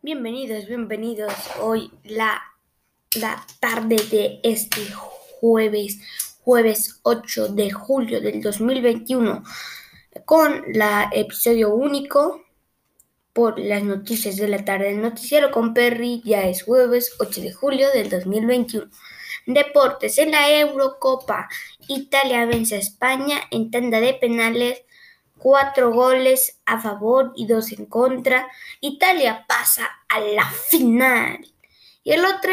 [0.00, 1.32] Bienvenidos, bienvenidos.
[1.60, 2.40] Hoy la,
[3.20, 4.80] la tarde de este
[5.40, 5.98] jueves,
[6.44, 9.42] jueves 8 de julio del 2021,
[10.24, 12.44] con la episodio único
[13.32, 14.90] por las noticias de la tarde.
[14.90, 18.88] El noticiero con Perry ya es jueves 8 de julio del 2021.
[19.46, 21.48] Deportes en la Eurocopa.
[21.88, 24.80] Italia vence a España en tanda de penales
[25.38, 28.48] cuatro goles a favor y dos en contra.
[28.80, 31.46] Italia pasa a la final.
[32.04, 32.52] Y el otro,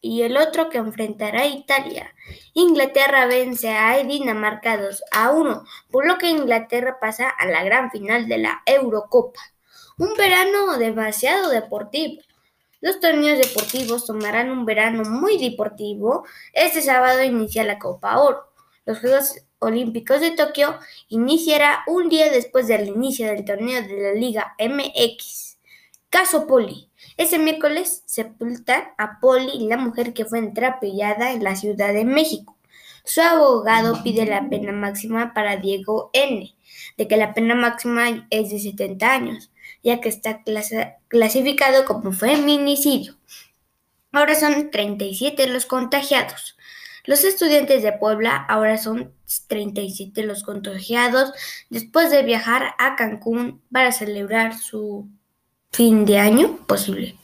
[0.00, 2.14] y el otro que enfrentará a Italia.
[2.52, 7.90] Inglaterra vence a Dinamarca 2 a 1, por lo que Inglaterra pasa a la gran
[7.90, 9.40] final de la Eurocopa.
[9.96, 12.20] Un verano demasiado deportivo.
[12.80, 16.26] Los torneos deportivos tomarán un verano muy deportivo.
[16.52, 18.52] Este sábado inicia la Copa Oro.
[18.84, 20.78] Los Juegos Olímpicos de Tokio
[21.08, 25.58] iniciará un día después del inicio del torneo de la Liga MX.
[26.10, 26.90] Caso Poli.
[27.16, 32.56] Ese miércoles sepultan a Poli, la mujer que fue entrapellada en la Ciudad de México.
[33.04, 36.54] Su abogado pide la pena máxima para Diego N.,
[36.96, 39.50] de que la pena máxima es de 70 años,
[39.82, 40.42] ya que está
[41.08, 43.16] clasificado como feminicidio.
[44.12, 46.56] Ahora son 37 los contagiados.
[47.04, 49.12] Los estudiantes de Puebla ahora son
[49.46, 51.32] 37 los contagiados
[51.68, 55.08] después de viajar a Cancún para celebrar su
[55.70, 57.16] fin de año posible.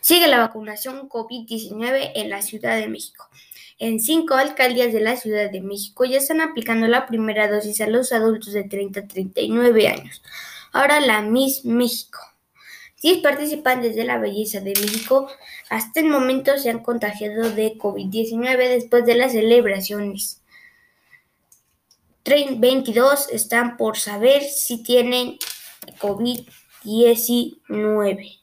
[0.00, 3.28] Sigue la vacunación COVID-19 en la Ciudad de México.
[3.78, 7.86] En cinco alcaldías de la Ciudad de México ya están aplicando la primera dosis a
[7.86, 10.22] los adultos de 30 a 39 años.
[10.72, 12.20] Ahora la Miss México.
[13.02, 15.28] 10 participantes de la belleza de México
[15.70, 20.40] hasta el momento se han contagiado de COVID-19 después de las celebraciones.
[22.24, 25.38] 22 están por saber si tienen
[26.00, 28.40] COVID-19.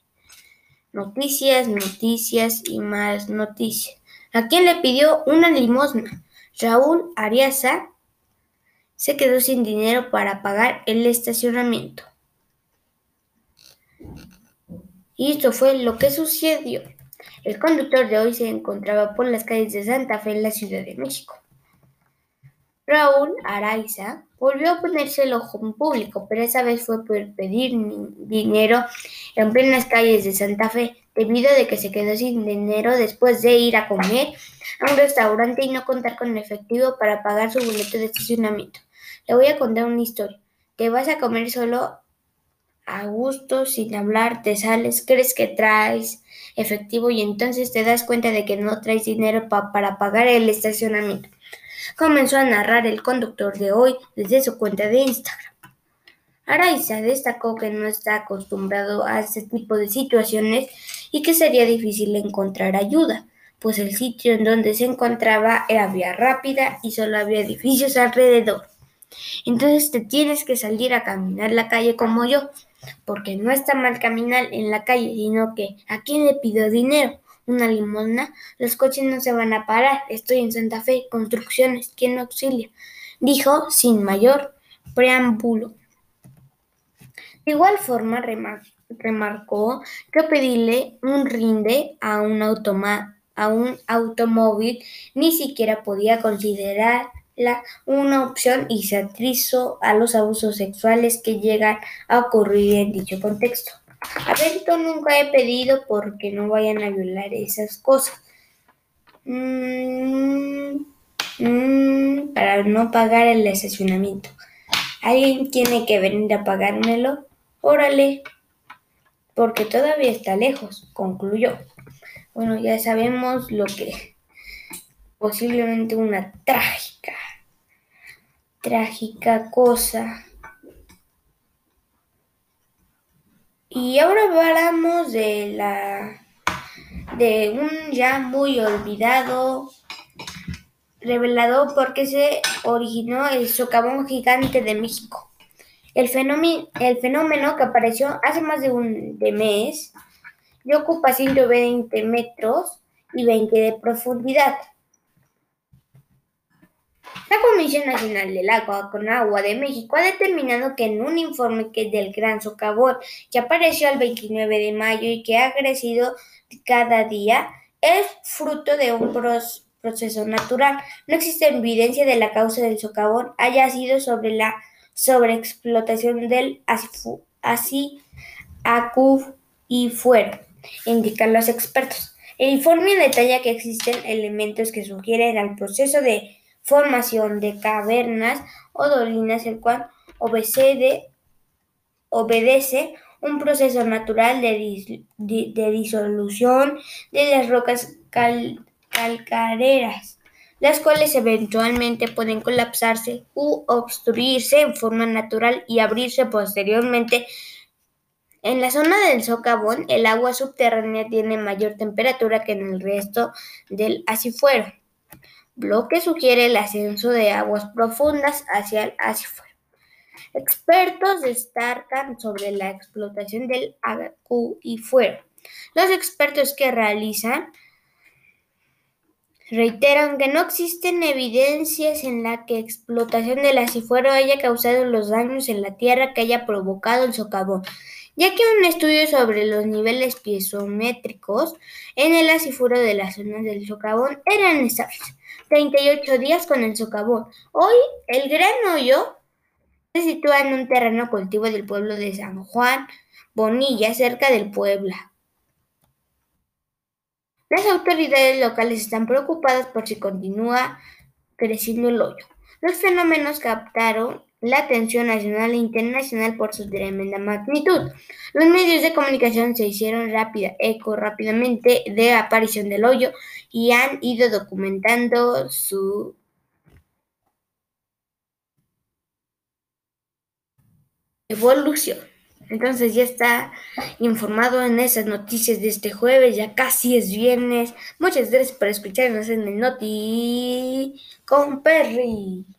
[0.91, 3.97] Noticias, noticias y más noticias.
[4.33, 6.23] ¿A quién le pidió una limosna?
[6.59, 7.89] Raúl Ariaza
[8.95, 12.01] se quedó sin dinero para pagar el estacionamiento.
[15.17, 16.83] Y esto fue lo que sucedió.
[17.43, 20.85] El conductor de hoy se encontraba por las calles de Santa Fe en la Ciudad
[20.85, 21.35] de México.
[22.85, 27.73] Raúl Araiza volvió a ponerse el ojo en público, pero esa vez fue por pedir
[28.17, 28.81] dinero
[29.35, 33.57] en plenas calles de Santa Fe, debido a que se quedó sin dinero después de
[33.57, 34.27] ir a comer
[34.79, 38.79] a un restaurante y no contar con efectivo para pagar su boleto de estacionamiento.
[39.27, 40.39] Le voy a contar una historia.
[40.75, 41.99] Te vas a comer solo
[42.87, 46.23] a gusto, sin hablar, te sales, crees que traes
[46.55, 51.29] efectivo y entonces te das cuenta de que no traes dinero para pagar el estacionamiento.
[51.97, 55.53] Comenzó a narrar el conductor de hoy desde su cuenta de Instagram.
[56.45, 60.69] Araiza destacó que no está acostumbrado a este tipo de situaciones
[61.11, 63.27] y que sería difícil encontrar ayuda,
[63.59, 68.65] pues el sitio en donde se encontraba era vía rápida y solo había edificios alrededor.
[69.45, 72.49] Entonces te tienes que salir a caminar la calle como yo,
[73.05, 77.19] porque no está mal caminar en la calle, sino que ¿a quién le pido dinero?
[77.45, 78.33] ¿Una limosna?
[78.57, 80.01] Los coches no se van a parar.
[80.09, 82.69] Estoy en Santa Fe, construcciones, ¿quién auxilia?
[83.19, 84.53] Dijo sin mayor
[84.93, 85.73] preámbulo.
[87.45, 88.21] De igual forma
[88.89, 89.81] remarcó
[90.11, 94.83] que pedirle un rinde a un, a un automóvil
[95.13, 97.09] ni siquiera podía considerar
[97.85, 101.77] una opción y se atrizó a los abusos sexuales que llegan
[102.07, 103.71] a ocurrir en dicho contexto.
[103.99, 108.21] A yo nunca he pedido porque no vayan a violar esas cosas.
[109.25, 110.85] Mm,
[111.39, 114.29] mm, para no pagar el estacionamiento.
[115.01, 117.27] ¿Alguien tiene que venir a pagármelo?
[117.61, 118.23] Órale,
[119.33, 121.57] porque todavía está lejos, concluyó.
[122.33, 124.15] Bueno, ya sabemos lo que
[125.17, 127.13] posiblemente una trágica
[128.67, 130.25] trágica cosa.
[133.69, 136.21] Y ahora hablamos de la
[137.17, 139.71] de un ya muy olvidado
[140.99, 145.31] revelado porque se originó el socavón gigante de México.
[145.93, 149.93] El fenómeno, el fenómeno que apareció hace más de un de mes
[150.65, 152.81] y ocupa 120 metros
[153.13, 154.55] y 20 de profundidad.
[157.29, 161.71] La Comisión Nacional del Agua con Agua de México ha determinado que en un informe
[161.71, 162.97] que del Gran Socavón,
[163.31, 166.15] que apareció el 29 de mayo y que ha crecido
[166.65, 167.49] cada día,
[167.81, 169.13] es fruto de un
[169.81, 170.79] proceso natural.
[171.07, 174.55] No existe evidencia de la causa del socavón haya sido sobre la
[174.93, 176.63] sobreexplotación del
[177.41, 178.01] así
[179.67, 179.91] y
[180.85, 182.15] indican los expertos.
[182.37, 186.36] El informe detalla que existen elementos que sugieren al proceso de
[186.67, 188.41] formación de cavernas
[188.73, 189.87] o dolinas, el cual
[190.19, 191.07] obedece,
[193.21, 196.77] un proceso natural de, disolución
[197.11, 197.95] de las rocas
[198.89, 200.19] calcareras,
[200.59, 207.25] las cuales eventualmente pueden colapsarse u obstruirse en forma natural y abrirse posteriormente.
[208.43, 213.31] En la zona del socavón, el agua subterránea tiene mayor temperatura que en el resto
[213.69, 214.65] del asifuero,
[215.57, 219.51] lo que sugiere el ascenso de aguas profundas hacia el asifuero.
[220.33, 223.75] Expertos destacan sobre la explotación del
[224.83, 225.23] fuero.
[225.73, 227.51] Los expertos que realizan
[229.49, 235.47] reiteran que no existen evidencias en la que explotación del acifuero haya causado los daños
[235.49, 237.63] en la tierra que haya provocado el socavón,
[238.17, 241.53] ya que un estudio sobre los niveles piezométricos
[241.95, 244.99] en el acifuero de la zona del socavón era necesario.
[245.49, 247.27] 38 días con el socavón.
[247.51, 247.75] Hoy
[248.07, 249.17] el gran hoyo
[249.93, 252.87] se sitúa en un terreno cultivo del pueblo de San Juan
[253.35, 255.13] Bonilla, cerca del Puebla.
[257.49, 260.79] Las autoridades locales están preocupadas por si continúa
[261.35, 262.25] creciendo el hoyo.
[262.61, 267.91] Los fenómenos captaron la atención nacional e internacional por su tremenda magnitud.
[268.33, 273.11] Los medios de comunicación se hicieron rápida eco rápidamente de la aparición del hoyo
[273.51, 276.15] y han ido documentando su
[281.29, 281.97] evolución.
[282.49, 283.51] Entonces ya está
[283.99, 287.73] informado en esas noticias de este jueves, ya casi es viernes.
[287.99, 292.56] Muchas gracias por escucharnos en el Noti con Perry.